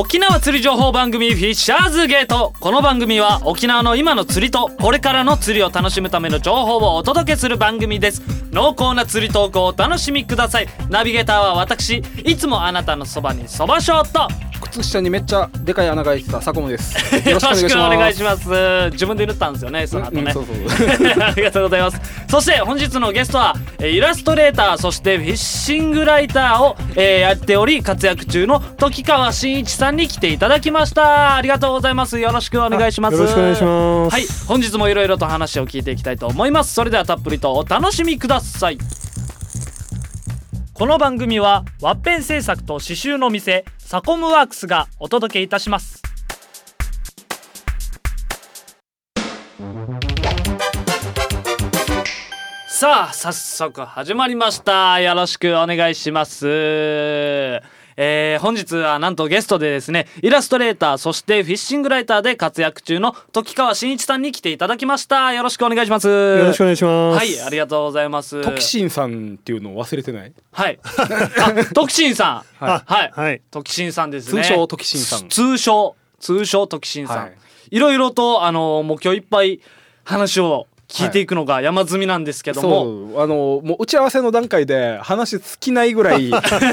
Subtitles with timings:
[0.00, 8.22] 沖縄釣り情報番組フィッシャーズゲートこの番組は沖縄の今の釣りとこれからの釣りを楽しむための情報をお届けする番組です。
[8.52, 10.68] 濃厚な釣り投稿をお楽しみください。
[10.88, 16.94] ナビゲーターは私いつもあなたのそばにそばショート靴下にめっちゃでかい穴が開いてた佐久間です。
[17.28, 18.90] よろしくお願いしお願いしまます。
[18.92, 20.32] 自分で塗ったんですよねその後ね、
[21.20, 22.00] ありがとうございます。
[22.28, 31.34] そして本日のゲストはえーイラストレーターそしてフィッシングライターを、えーやっており活躍中の時川真一さんに来ていただきました。
[31.36, 32.18] ありがとうございます。
[32.18, 33.16] よろしくお願いします。
[33.16, 34.14] よろしくお願いします。
[34.14, 36.74] はい本日もいろいろと話を聞いていきたいと思います。
[36.74, 38.78] それではたっぷりとお楽しみください。
[40.72, 46.02] この番組はワッペン製作と刺繍の店サコムワークスがお届けいたします。
[52.68, 55.00] さあ早速始まりました。
[55.00, 57.62] よろしくお願いします。
[58.00, 65.32] えー本日はなんとゲストでですねイラストレーターそしてフィッシングライターで活躍中の時川真一さんに来ていただきました。
[65.32, 66.06] よろしくお願いします。
[66.06, 67.18] よよろしくお願いします。
[67.18, 68.40] はいありがとうございます。
[68.40, 70.32] トキシンさんっていうのを忘れてない？
[70.52, 70.78] はい。
[70.84, 72.64] あトキシンさん。
[72.64, 72.92] はい。
[72.92, 73.12] はい。
[73.12, 73.42] はい。
[73.50, 74.42] トキシンさんですね。
[74.42, 75.28] 通称トキシンさん。
[75.28, 77.36] 通称通称トキシンさん、はい。
[77.70, 79.60] い、ろいろとあのもう今日いっぱい
[80.04, 83.22] 話を聞いていくのが山積みなんですけども、そう。
[83.22, 86.32] あのもう打ち合わせの段階で話尽きないぐらい い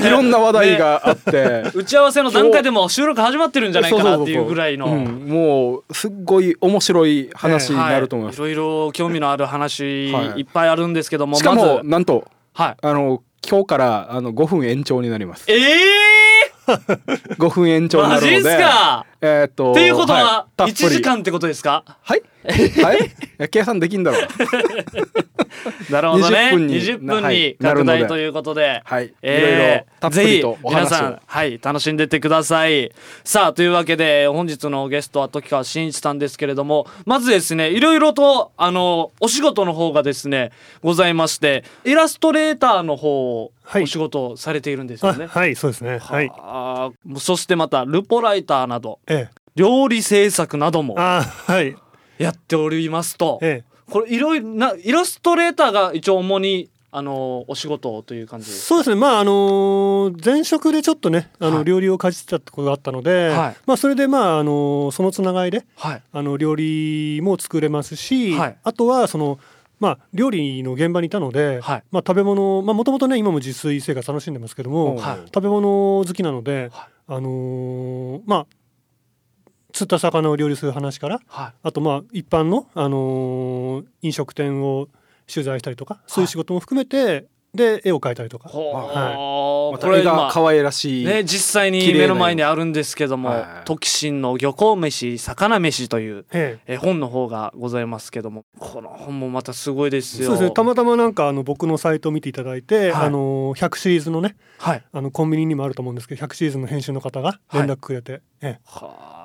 [0.10, 5.28] ろんな話題があって、打ち合わせの段階でも収録始まってるんじゃないかなっていうぐらいの、うん。
[5.28, 10.40] もうすっごい面白い話になると思います、はい、いろいろ興味のある話はい。
[10.40, 12.76] いっぱいあるんですけども、しかもなんとはい。
[12.82, 15.46] あの今日からあの5分延長になります。
[15.50, 16.16] ええ
[17.38, 18.28] 5 分延長なるので。
[18.28, 19.06] マジっすか？
[19.26, 20.88] えーっとっていうことはたっぷり。
[20.88, 21.84] 1時間ってことですか？
[22.04, 22.22] はい。
[22.48, 23.50] はい。
[23.50, 24.22] 計算できんだろう。
[25.92, 26.52] なるほどね。
[26.54, 29.12] 20分に20分はにいなるので拡大ということで、はい。
[29.24, 30.86] えーいろいろたっぷりとぜひお話を。
[30.86, 32.92] 皆さんはい楽しんでってください。
[33.24, 40.52] さあというわけで本日のゲストは時川真一さんですけれどもまずですねいろいろとあのお仕事の方がですね
[40.84, 43.84] ございましてイラストレーターの方をはい。
[43.84, 45.98] お仕事をされているんですよね、あはい、そうですね。
[45.98, 46.32] はい。
[46.38, 49.00] あーそしてまたルポライターなど。
[49.08, 49.30] ええ。
[49.56, 51.76] 料理制作などもあはい。
[52.18, 53.92] やっておりますと、ええ。
[53.92, 58.50] これいろいろなイラストレーターが一応主にあのお仕事という感じ。
[58.52, 58.96] そうですね。
[58.96, 61.66] まああのー前職でちょっとね、あの、はい。
[61.66, 63.56] 料理をかじってたってことがあったので、はい。
[63.66, 66.02] まあそれでまああのーそのつながりではい。
[66.14, 68.58] あの料理も作れますし、はい。
[68.64, 69.40] あとはその
[69.82, 71.84] まあ料理の現場にいたので、はい。
[71.92, 75.18] まあ食べ物まあもともとね今も自炊生活楽しんでますけども、はい。
[75.26, 76.90] 食べ物好きなので、はい。
[77.10, 78.48] あのーまあ
[79.76, 81.54] 釣った魚を料理する話からはい。
[81.64, 84.88] あとまあ一般の、あのー飲食店を
[85.32, 88.50] 取材したりとかそういう仕事も含めて、で絵を描いたりとか。
[88.50, 96.74] ほはうまた絵がこれ今可愛らしい、ね実際に目の前にあるんですけどもはい「トキシンの漁港飯魚飯」というええ。
[96.76, 100.28] え本の方がございますけどもこの本もまたすごいですよ。
[100.28, 100.52] そうですね。
[100.52, 103.08] たまたまなんかあの僕のサイトを見ていただいて、はい。
[103.08, 104.84] あの100シリーズのねはい。
[104.92, 108.60] あのコンビニにもあると思うんですけど100シリーズの編集の方が連絡くれて、ええ。
[108.66, 109.25] は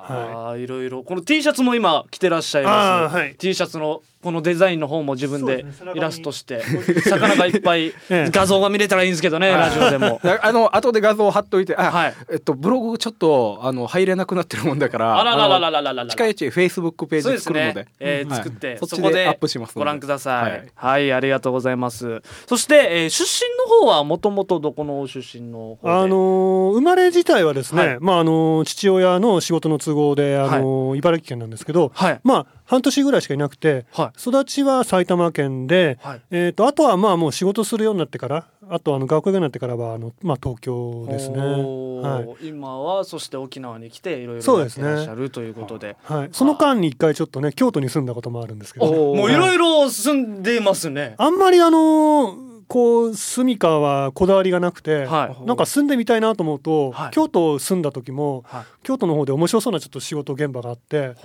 [0.57, 1.03] い、ろいろ。
[1.03, 3.35] この T シャツも今着てらっしゃいます、はい。
[3.35, 5.65] T シャツのこのデザインの方も自分で
[5.95, 6.61] イラストして
[7.03, 10.19] 魚がいっぱい ええ画像が見れたらいいんですけどね、ラジオでも。
[10.23, 20.71] だあの後で画像貼っといてあ、はいえっとブログちょっとあの入れなくなってるもんだからあららららあららららの近いうちフェイスブックページ作るのでね、え作ってそこでアップしますご覧ください。
[20.75, 22.21] ははいい、ありがとうございます。
[22.47, 36.21] そして、えー出身の方はもともとどこの出身のあのー生まれ自体はですね、はいまああのー父親の仕事の都合で、あのー茨城県なんですけど、はいまあ半年ぐらいしかいなくて、は育ちは埼玉県で、はい。
[36.31, 41.37] えー、とあとはまあもう仕事するようになってからあとあの学校になってからはあの、まあ、東京ですね。
[41.37, 42.47] はい。
[42.47, 45.97] 今はそして沖縄に来ていろいろやってらっしゃるということで。
[46.03, 51.15] はい、その間に一回ちょっとね京都に住んだこともあるんですけど、おもういろいろ住んでますね。
[51.17, 55.45] あんまりあのーこう住処はこだわりがなくて、はい。
[55.45, 57.11] なんか住んでみたいなと思うと、はい。
[57.11, 58.63] 京都住んだ時もはい。
[58.83, 61.15] 京都の方で面白そうなちょっと仕事現場があって、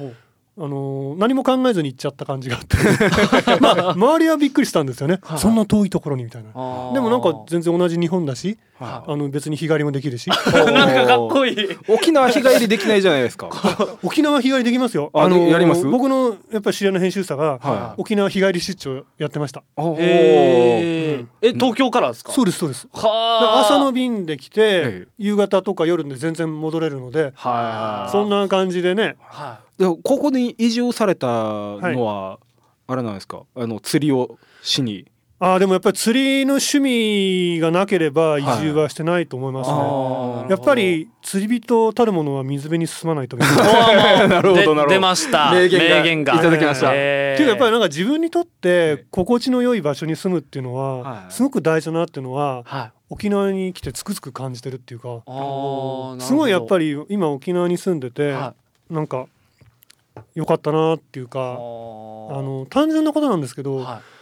[0.58, 2.76] あのー何も考えずに行っちゃった感じがあって。
[3.60, 6.48] まあ周りはびっくりしたんですよね、はいそんな遠いところにみたいな。
[6.94, 10.28] でもなんか全然同じ日本だしはあの別に日帰りもできるし。
[10.52, 11.56] なんかかっこいい。
[11.88, 13.48] 沖縄日帰りできないじゃないですか。
[14.02, 15.10] 沖縄日帰りできますよ。
[15.14, 15.84] あのーやります？
[15.86, 19.62] 僕のやっぱり知り合いの編集者が、は沖縄日帰り出張やってました。
[19.98, 21.26] えー。
[21.42, 22.32] え東京からですか？
[22.32, 22.86] そうですそうです。
[22.92, 29.16] 朝の便で来て、ええ夕方とか夜で全然戻れるのではそんな感じでね。
[29.20, 29.82] はい。
[29.82, 32.38] でここに移住されたのは、
[32.86, 33.42] あれなんですか？
[33.54, 35.06] あの釣りをしに
[35.38, 43.48] あーでもやっぱり釣りの趣味がなければ移住はしてないと思いますね、あーやっぱり釣り人たるものは水辺に進まないと思い。
[43.54, 44.86] ますなるほどなるほど。
[44.86, 45.52] 出ました。
[45.52, 46.34] 名言が名言が。
[46.34, 46.90] いただきました。
[46.94, 47.34] えー。
[47.34, 51.32] っていうかやっぱりなんか自分にとって心地の良い場所に住むっていうのははい。
[51.32, 52.92] すごく大事だなっていうのははい。
[53.10, 55.22] 沖縄に来てつくづく感じてるっていうか。
[56.20, 58.54] すごいやっぱりり今沖縄に住んでては
[58.88, 59.26] なんか
[60.34, 64.15] 良かったなっていうあかあのの単純なことなんですけどはい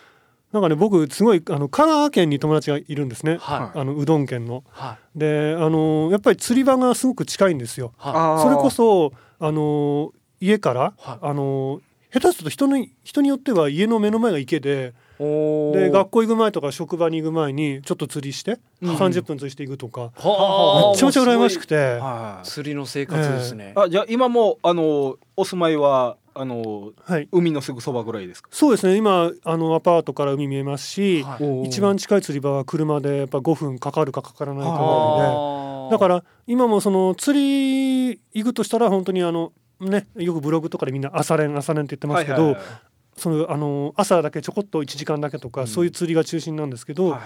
[0.54, 3.38] なんかね僕すごいあの香川県に友達がいるんですね。
[3.40, 3.78] はい。
[3.80, 4.62] あのうどん県の。
[4.70, 5.18] はい。
[5.18, 7.92] であのやっぱり釣り場がすごく近いんですよ。
[7.96, 8.42] はあー。
[8.44, 11.18] それこそあの家から、はい。
[11.22, 11.80] あの
[12.12, 18.94] 下手すると人の人によっては家の目の前が池でで学校行く前とか職場に行く前にちょっと釣りして、うん。
[18.94, 20.92] 30分釣りしていくとか、はあ。
[20.92, 22.46] めちゃめちゃ羨ましくて、はい。
[22.46, 28.48] 釣りの生活ですね、あじゃあ今もあのお住まいはあのはい、海のすぐそばぐらいですか？
[28.52, 28.96] そうですね。
[28.96, 31.68] 今あのアパートから海見えますし、はい。
[31.68, 35.90] 一番近い釣り場は車でやっぱ5分かかるかかからないかぐらいで。
[35.92, 42.64] だから今もその釣り行くとしたら本当にあのねよくブログとかでみんな朝練朝練って言ってますけど、はいはいはい。
[43.16, 45.66] そのあの朝だけちょこっと1時間だけとか、うん。
[45.68, 47.20] そういう釣りが中心なんですけど、はい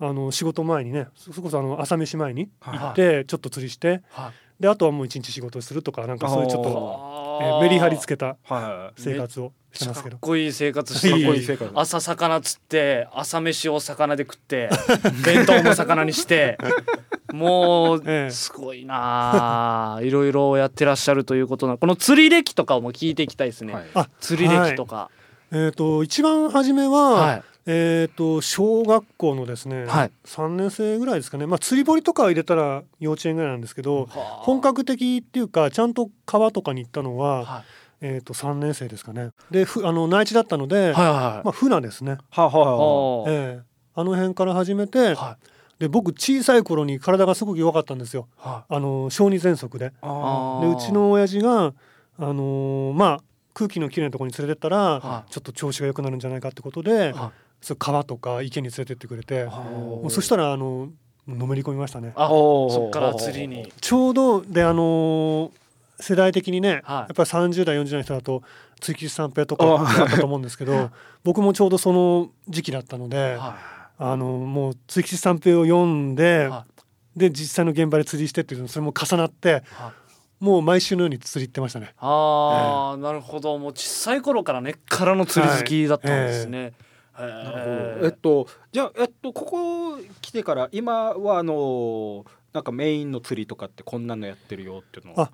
[0.00, 2.78] あの仕事前にねそこそあの朝飯前にはい。
[2.78, 6.70] 行ってちょっと釣りしてはいであとはもう一日仕事するとかなんかそういうちょっと、
[7.42, 10.16] えーメリハリつけたはい生活をしてますけど。
[10.16, 10.20] かっ。
[10.20, 14.70] こいい生活して朝魚釣って朝飯を魚で食って
[15.24, 16.58] 弁当も魚にして。
[17.32, 18.30] もうええ。
[18.30, 20.00] すごいなあ。
[20.02, 21.76] いろいろやってらっしゃるということな。
[21.76, 23.86] この釣り歴とかも聞いていきたいですね、はい。
[23.94, 25.10] あ釣り歴とか。
[25.50, 30.10] えー、と一番初めは、はいえー、と小学校のですね、はい。
[30.24, 34.18] 3年生ぐらいですかね、まあ、釣り堀とか入れたら幼稚園ぐらいなんですけど、はあ。
[34.40, 37.64] 本格的っていうかちゃんと川とかに行ったのは、は
[38.00, 39.32] えー、と3年生ですかね。
[39.50, 41.44] でふあの内地だったので、いはいはい。
[41.44, 43.62] まあ、船ですね、はあはあええ。
[43.94, 45.36] あの辺から始めて、は
[45.78, 48.28] で僕小さい頃に体がすごく弱かったんですよ。
[48.38, 49.92] はあの小児喘息で。
[50.00, 51.74] あでうちの親父が、
[52.18, 53.20] あのーまあ
[53.58, 60.88] 空気のきれいなところに連れてったら、はちょっと調子が良くなるんじゃないかってことで、はそう川とか池に連れてってくれて、あもうそしたらあの
[61.26, 62.12] のめり込みましたね。
[62.14, 63.72] あそっから釣りに。
[63.80, 65.50] ちょうどであのー
[66.00, 66.80] 世代的にね、はい。
[66.80, 68.42] やっぱり30代40代の人だと
[68.80, 70.90] 釣り吉三平とかだったと思うんですけど
[71.24, 73.56] 僕もちょうどその時期だったので、は
[73.98, 76.66] あのもう釣り吉三平を読んで、は
[77.16, 79.92] で実際の現場で釣りしてっていうのそれも重なってはい。
[80.38, 81.94] もう毎週のように釣り行ってましたね。
[81.98, 83.58] ああ、なるほど。
[83.58, 86.72] もう小さい頃から根っからの釣り好きだったんですね、へえ
[87.20, 95.24] えっとじゃあえっとここ来てから今はあのなんかメインの釣りとかってこんなのやってるよっていうのは？
[95.24, 95.30] あ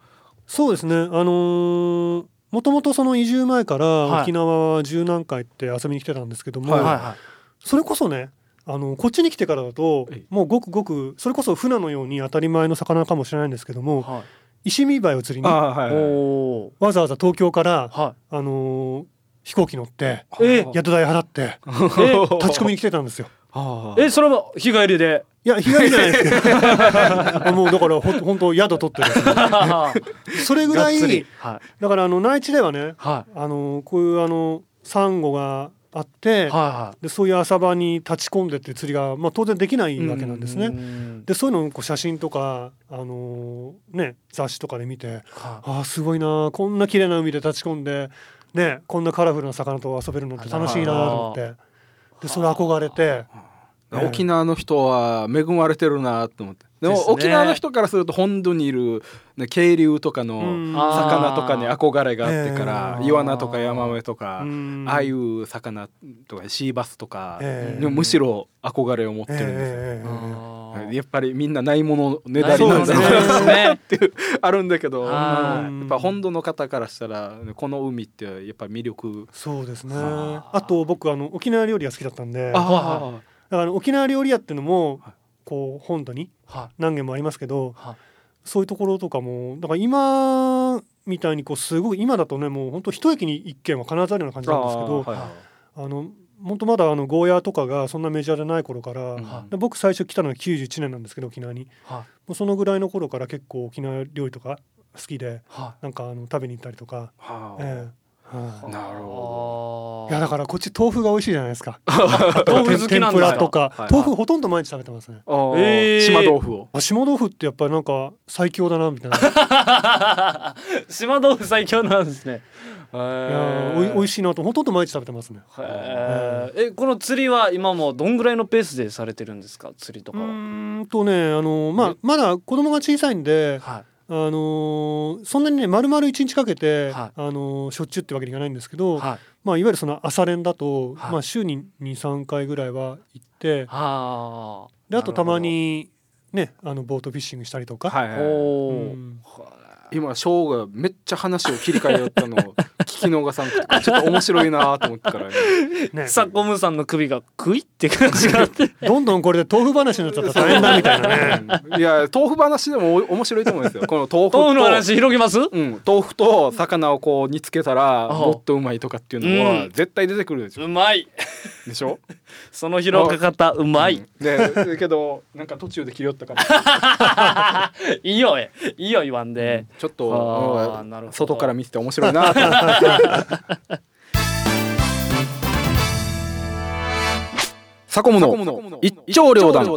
[0.47, 0.95] そうですね。
[0.95, 4.23] あのーもともとその移住前からはい。
[4.23, 7.15] 沖縄は十何回って遊びに来てたんですけども、はいはいはい。
[7.59, 8.31] それこそね
[8.65, 10.27] あのこっちに来てからだとええ。
[10.31, 14.23] もうごくごくそれこそ船のように当たり前の魚かもしれないんですけどもはい。
[14.69, 19.05] 石見貝を釣りにあはいはいわざわざ東京から、はあのー
[19.45, 21.77] 飛行機乗ってえ宿代払ってえ
[22.43, 23.29] 立ち込みに来てたんですよ。
[23.99, 25.25] えそれは日帰りで？
[25.45, 29.35] いや日帰りじゃないですけど もうだからほん本当宿取ってですね
[30.45, 31.83] それぐらいはい。
[31.83, 36.51] だからあの内地ではねはあのこういうあのサンゴがあって、いはい。
[36.51, 40.67] はでそういう浅場に立ち込んでって釣りが、まあ、当然できないわけなんですいね。
[40.67, 48.11] うんでそういうのをこう写真とか、あのーね、雑誌とかで見てはああすごいなこんな綺麗な海で立ち込んで、
[48.55, 51.55] ね、こんなカラフルな魚と遊べるのって楽しいなと思って。
[52.23, 53.25] でそれ憧れて。
[53.91, 56.67] あ沖縄の人は恵まれてるなと思って。
[56.81, 57.05] でもね。
[57.09, 59.03] 沖縄の人からすると本土にいる、
[59.37, 60.73] ね、渓流とかのうん。
[60.73, 64.85] 魚とかに憧れがあってからええイワナとかヤマメとかうん。
[64.89, 65.89] ああいう魚
[66.27, 67.81] とかシーバスとかええ。
[67.81, 69.57] でもむしろ憧れを持ってるんですよ。
[69.59, 70.07] ええ。
[70.07, 70.54] あー
[70.91, 75.03] やっぱりみんなないものねだりなんだろっていうあるんだけど。
[75.03, 75.79] はい。
[75.81, 79.27] やっぱ本土の方からしたらこの海ってやっぱ魅力。
[79.33, 79.95] そうですね。
[79.95, 82.53] はああと僕あの沖縄料理が好きだったんで。
[82.53, 85.13] だかはらあの沖縄料理屋っていうのもはい。
[85.45, 87.97] こう本土には何軒もありますけどは
[88.45, 96.07] そういうところとかもだから今みたいにこうすごい今だとねもう本当一駅に一軒は必ずあるような感じなんですけどあの
[96.43, 101.69] 本当まだあのゴーヤーとかがそんなメジャーでない頃から、はで僕最初来たのは91年なんですけど沖縄に。
[101.85, 104.59] はもうそのぐらいの頃から結構沖縄料理とか
[104.95, 107.63] 好きではなんかあの食べに行ったりとか、はあ。
[107.63, 108.05] ええ。
[108.37, 108.71] はい。
[108.71, 111.81] なるほいやだからこっち豆腐が美味しいじゃないですか。
[112.47, 115.19] 豆腐好天ぷらとか、はい豆腐ほとんど毎日食べてますね。
[115.27, 116.69] 島豆腐を。
[116.73, 119.17] あ島豆腐ってやっぱりなんか最強だなみたいな。
[119.17, 122.43] い 島豆腐最強なんですね。
[122.93, 124.43] へやーおい美味しいなと。
[124.43, 125.41] ほとんど毎日食べてますね。
[126.57, 129.73] えこの釣りは今もどんぐらいのペースでされてるんですか？
[129.77, 130.27] 釣りとうかは。
[130.27, 131.95] ーんとねあのまあえ？
[132.03, 133.59] まだ子供が小さいんで。
[133.63, 137.13] はいあのーそんなにね丸々一日かけて、はい。
[137.17, 139.19] あのーしょっちゅうってわけにいかないんですけど、はい。
[139.45, 141.13] まあ、いわゆるその朝練だと、はい。
[141.13, 145.91] まあ、週に23回ぐらいは行ってはであとたまに
[146.33, 148.21] ねあのボートフィッシングしたりとか、あはいはい。
[148.21, 149.21] おおうん
[149.93, 155.29] 今ショーがめっちゃ話を切り替えよったのを聞き逃さんくてちょっと面白いなと思ってから。
[155.31, 155.89] ね。
[155.93, 158.69] ねサコムさんの首がクイって感じがあって。
[158.87, 161.45] どんどんこれで豆腐話になっちゃったら大変だみたいなね。
[161.73, 161.81] うん。
[161.81, 163.85] いや豆腐話でもお面白いと思うんですよ。
[163.87, 165.39] この豆腐と豆腐の話広げます？
[165.39, 169.71] うん、豆腐と魚をこう煮つけたらあもっとうまいとかっていうのはうん。
[169.73, 171.07] 絶対出てくるでしょ、うまい。
[171.67, 171.99] でしょ？
[172.51, 174.25] その広げ方うまい、うん。
[174.25, 177.73] でだけどなんか途中で切り寄ったから
[178.03, 178.51] いいよえ。
[178.77, 182.33] いいよ言わんで、ちょっと外から見てて面白いな。
[182.33, 183.95] と思って
[187.87, 189.69] サコムの一丁両断。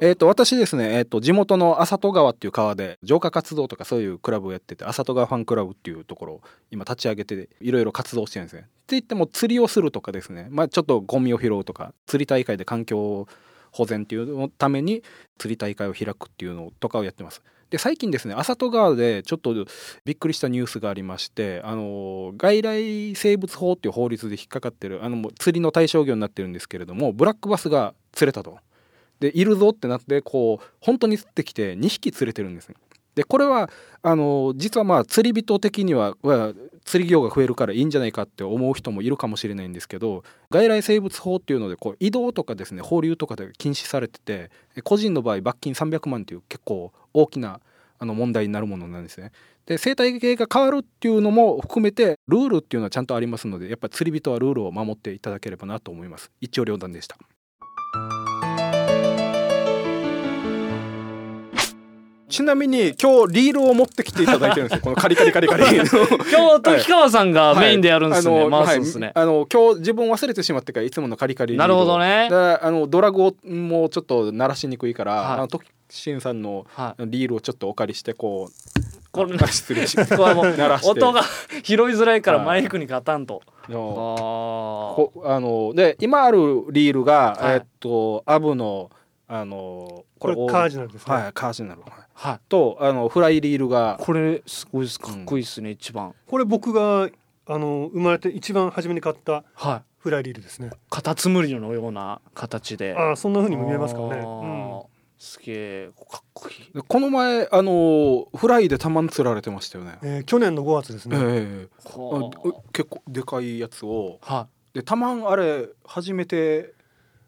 [0.00, 6.40] えっ、と私ですねえっ、と地元の浅戸川っていう川で浄化活動とかそういうクラブをやってて浅戸川ファンクラブっていうところを
[6.70, 8.62] 今立ち上げていろいろ活動してるんですね。
[8.62, 10.48] って言っても釣りをするとかですね。
[10.50, 13.28] まあちょっとゴミを拾うとか釣り大会で環境
[13.70, 15.04] 保全っていうのために
[15.38, 17.42] 釣り大会を開くっていうのとかをやってます。
[17.70, 19.54] で最近ですね浅戸川でちょっと
[20.04, 28.58] びっくりしたニュースがありましてあの外来生物法っていう法律で引っかかってるあの釣りの対象魚になってるんですけれどもブラックバスが釣れたと。
[29.20, 32.74] でいるぞってなってこう本当に釣ってきて2匹釣れてるんですね。
[33.20, 33.68] でこれは
[34.00, 36.16] あの実はまあ釣り人的には
[36.86, 44.50] 釣り業が増えるからいいんじゃないかって思う人もいるかもしれないんですけど外来生物法っていうのでこう移動とかですね放流とかで禁止されてて
[44.84, 47.60] 個人の場合罰金300万っていう結構大きな
[47.98, 49.32] あの問題になるものなんですね。
[49.66, 56.30] で生態系が変わるっていうのも含めてルールっていうのはちゃんとありますのでやっぱり釣り人はルールを守っていただければなと思います。
[56.40, 57.18] 一長両断でした。
[62.30, 64.82] ちなみに今日リールを持ってきていただいてるんですよ。
[64.82, 65.64] このカリカリカリカリ。
[65.76, 72.28] 今日時川さんがメインでやるんですね、はいあのね、はいあの今日自分忘れてしまってからいつものカリカリなるほどね。
[72.30, 75.32] であのドラグをもうちょっと鳴らしにくいから、はい。
[75.34, 77.02] あの時新さんのはい。
[77.06, 79.96] リールをちょっとお借りしてこうこれあ失礼し
[80.84, 81.22] 音が
[81.64, 82.46] 拾いづらいからはい。
[82.46, 87.54] マイクにガタンと、あのあので今あるリールが、はい。
[87.54, 88.90] えっとアブの
[89.32, 91.14] あのこれカージナルですね。
[91.14, 91.90] はいカージナル、はい。
[92.14, 92.40] はい。
[92.48, 93.96] とあのフライリールが。
[94.00, 94.98] これすごいです。
[94.98, 96.14] かっこいいですね、一番。
[96.26, 97.08] これ僕が
[97.46, 99.82] あの生まれて一番初めに買ったはい。
[100.00, 100.70] フライリールですね。
[100.90, 102.96] カタツムリのような形で。
[102.96, 104.14] ああそんな風にも見えますからね。
[104.16, 104.78] あうん。
[104.80, 104.84] ー
[105.18, 106.72] すげえかっこいい。
[106.74, 109.98] でこの前あのフライでたまに釣られてましたよね。
[110.02, 111.18] えー去年の5月ですえね。
[111.20, 112.30] えあはう
[112.72, 114.18] 結構でかいやつを。
[114.22, 116.72] あはでたまんあれ初めて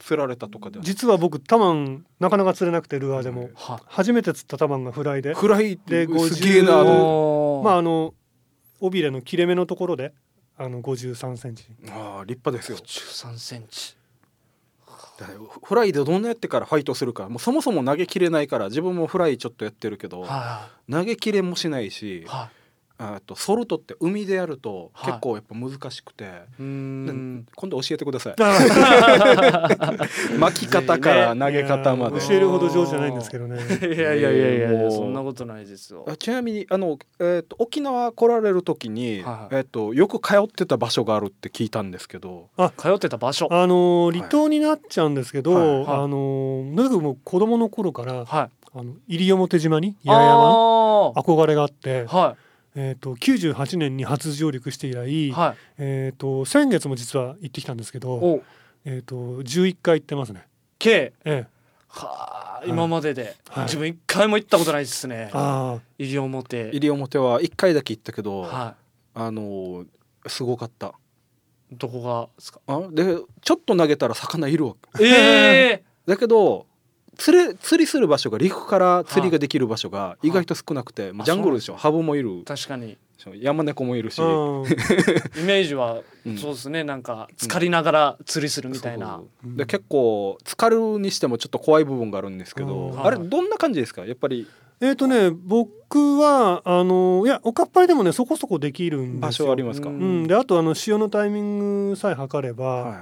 [0.03, 3.51] 釣られたとかで実は僕タマンなかなか釣れなくてルアーでも。
[3.87, 8.15] 初めて釣ったタマンがフライで、フライってですげえな50まああの
[8.81, 10.13] 尾びれの切れ目のところで
[10.59, 11.65] あの53センチ。
[11.89, 12.79] ああ立派ですよ。
[12.79, 13.97] 13センチ。
[15.63, 22.62] フライでどんなやってからファイトするかもうそもそも投げきれないから自分もフライちょっとやってるけどは投げきれもしないしいはあ
[23.25, 25.13] とソルトって海でやるとはい。
[25.13, 27.47] 結構やっぱ難しくて、いうーん。
[27.55, 28.35] 今度教えてください。
[28.41, 29.69] あ
[30.39, 32.17] 巻き方から投げ方まで。
[32.17, 33.59] いや教えるほど上手じゃないんですけどね。
[33.83, 36.05] いやいやいやいやそんなことないですよ。
[36.09, 42.49] あちなみにあの、えー、と沖縄来られる時に、はいえー、とよく通ってた場所があるって聞いたんですけど。
[42.77, 43.49] 通ってた場所。
[43.51, 45.69] あの離島になっちゃうんですけど、はい。
[45.69, 45.87] はい。
[45.87, 48.63] あのとにかくもう子供の頃からはい。
[48.75, 52.37] あの西表島に八重山憧れがあって、ーは
[52.75, 55.57] えー、と98年に初上陸して以来、いはい。
[55.79, 58.43] えー、と先月も実は行ってきたんですけど、お。
[58.85, 60.47] えー、と11回行ってますね。
[60.79, 61.47] K ええ、
[61.89, 63.37] はあはい今までで。
[63.49, 63.65] はい。
[63.65, 65.31] 自分一回も行ったことないですね。
[65.33, 66.71] あ西表。
[66.73, 68.77] 西表は1回だけ行ったけど、は
[69.15, 69.87] あのー
[70.29, 70.95] すごかった。
[71.73, 72.61] いどこがですか？
[72.69, 72.81] あ？
[72.93, 74.75] でちょっと投げたら魚いるわ。
[74.97, 76.67] けええ だけど
[77.19, 81.77] 釣れ釣りする場所が陸から釣りができる場所が意外と少なくて、ジャングルでしょ。
[81.77, 82.43] ハブもいる。
[82.45, 82.97] 確かに。
[83.37, 84.67] 山猫もいるし、あ、うん。
[85.39, 86.37] イメージはうん。
[86.37, 86.83] そうですね。
[86.85, 89.21] なんか浸かりながら釣りするみたいな。
[89.45, 93.05] で結構浸かるにしてもちょっと怖い部分があるんですけど、うん。
[93.05, 94.05] あれどんな感じですか？
[94.05, 94.49] やっぱり。
[94.81, 99.47] えっ、とね僕はあのいやおかっぱりでもねそこそこできるん場ですよ。
[99.47, 102.99] 所ありますか、うんうん、であとあの潮のタイミングさえ測れば、はい。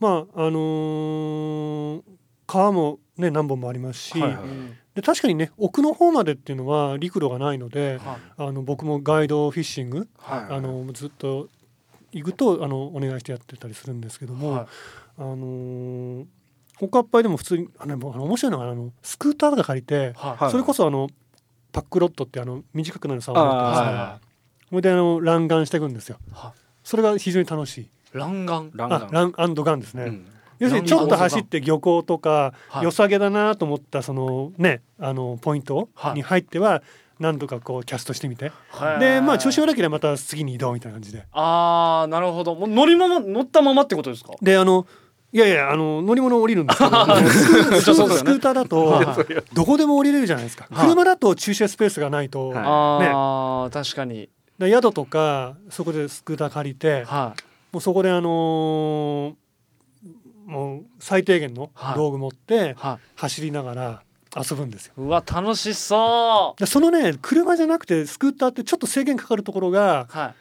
[0.00, 2.02] まああのー
[2.46, 8.16] 川もね何本もありますし、はいはいうんで確かにね奥の方までっていうのは陸路がないのではい。
[8.36, 11.48] あの僕もガイドフィッシングはいあのずっと
[12.12, 14.66] 行くとあのお願いしてやってたりするんですけども、はい。
[15.18, 16.26] あのー
[16.80, 20.44] おかっぱいでも普通にあの面白いのがあのスクーターとか借りて、はい。
[20.44, 21.08] はいそれこそあの
[21.72, 24.20] パックロットってあの短くなる竿を持ってますねあーは
[24.68, 26.18] それであの乱眼していくんですよ。
[26.32, 26.52] は
[26.84, 27.80] それが非常に楽しい。
[27.82, 28.70] い乱眼？
[28.74, 30.26] ランガンあランアンドガンですね、うん
[30.58, 32.84] 要するにちょっと走って漁港とかはい。
[32.84, 36.14] 良さげだなと思ったそのねあのポイントはい。
[36.14, 36.82] に入っては
[37.20, 38.50] 何度かこうキャストしてみて。
[38.70, 39.00] はい。
[39.00, 41.26] でまあ調子悪ければまた次に移動みたいな感じで。
[41.32, 42.54] ああなるほど。
[42.54, 44.32] もう乗りまま乗ったままってことですか？
[44.42, 44.86] であの
[45.32, 46.90] いやいやあの乗り物降りるんですけど
[47.80, 49.06] スクーターだとはい。
[49.54, 50.66] どこでも降りれるじゃないですか。
[50.70, 50.86] はい。
[50.88, 54.28] 車だと駐車スペースがないとはいああ、確かに。
[54.58, 57.42] で宿とかそこでスクーター借りてはい。
[57.72, 59.34] もうそこであのー
[60.98, 61.96] 最低限のはい。
[61.96, 64.02] 道具持っては走りながら
[64.36, 64.94] 遊ぶんですよ。
[64.98, 66.60] いうわ楽しそう。
[66.60, 70.34] でそのね車じゃなくてスクーターってちょっと制限かかるところがはい。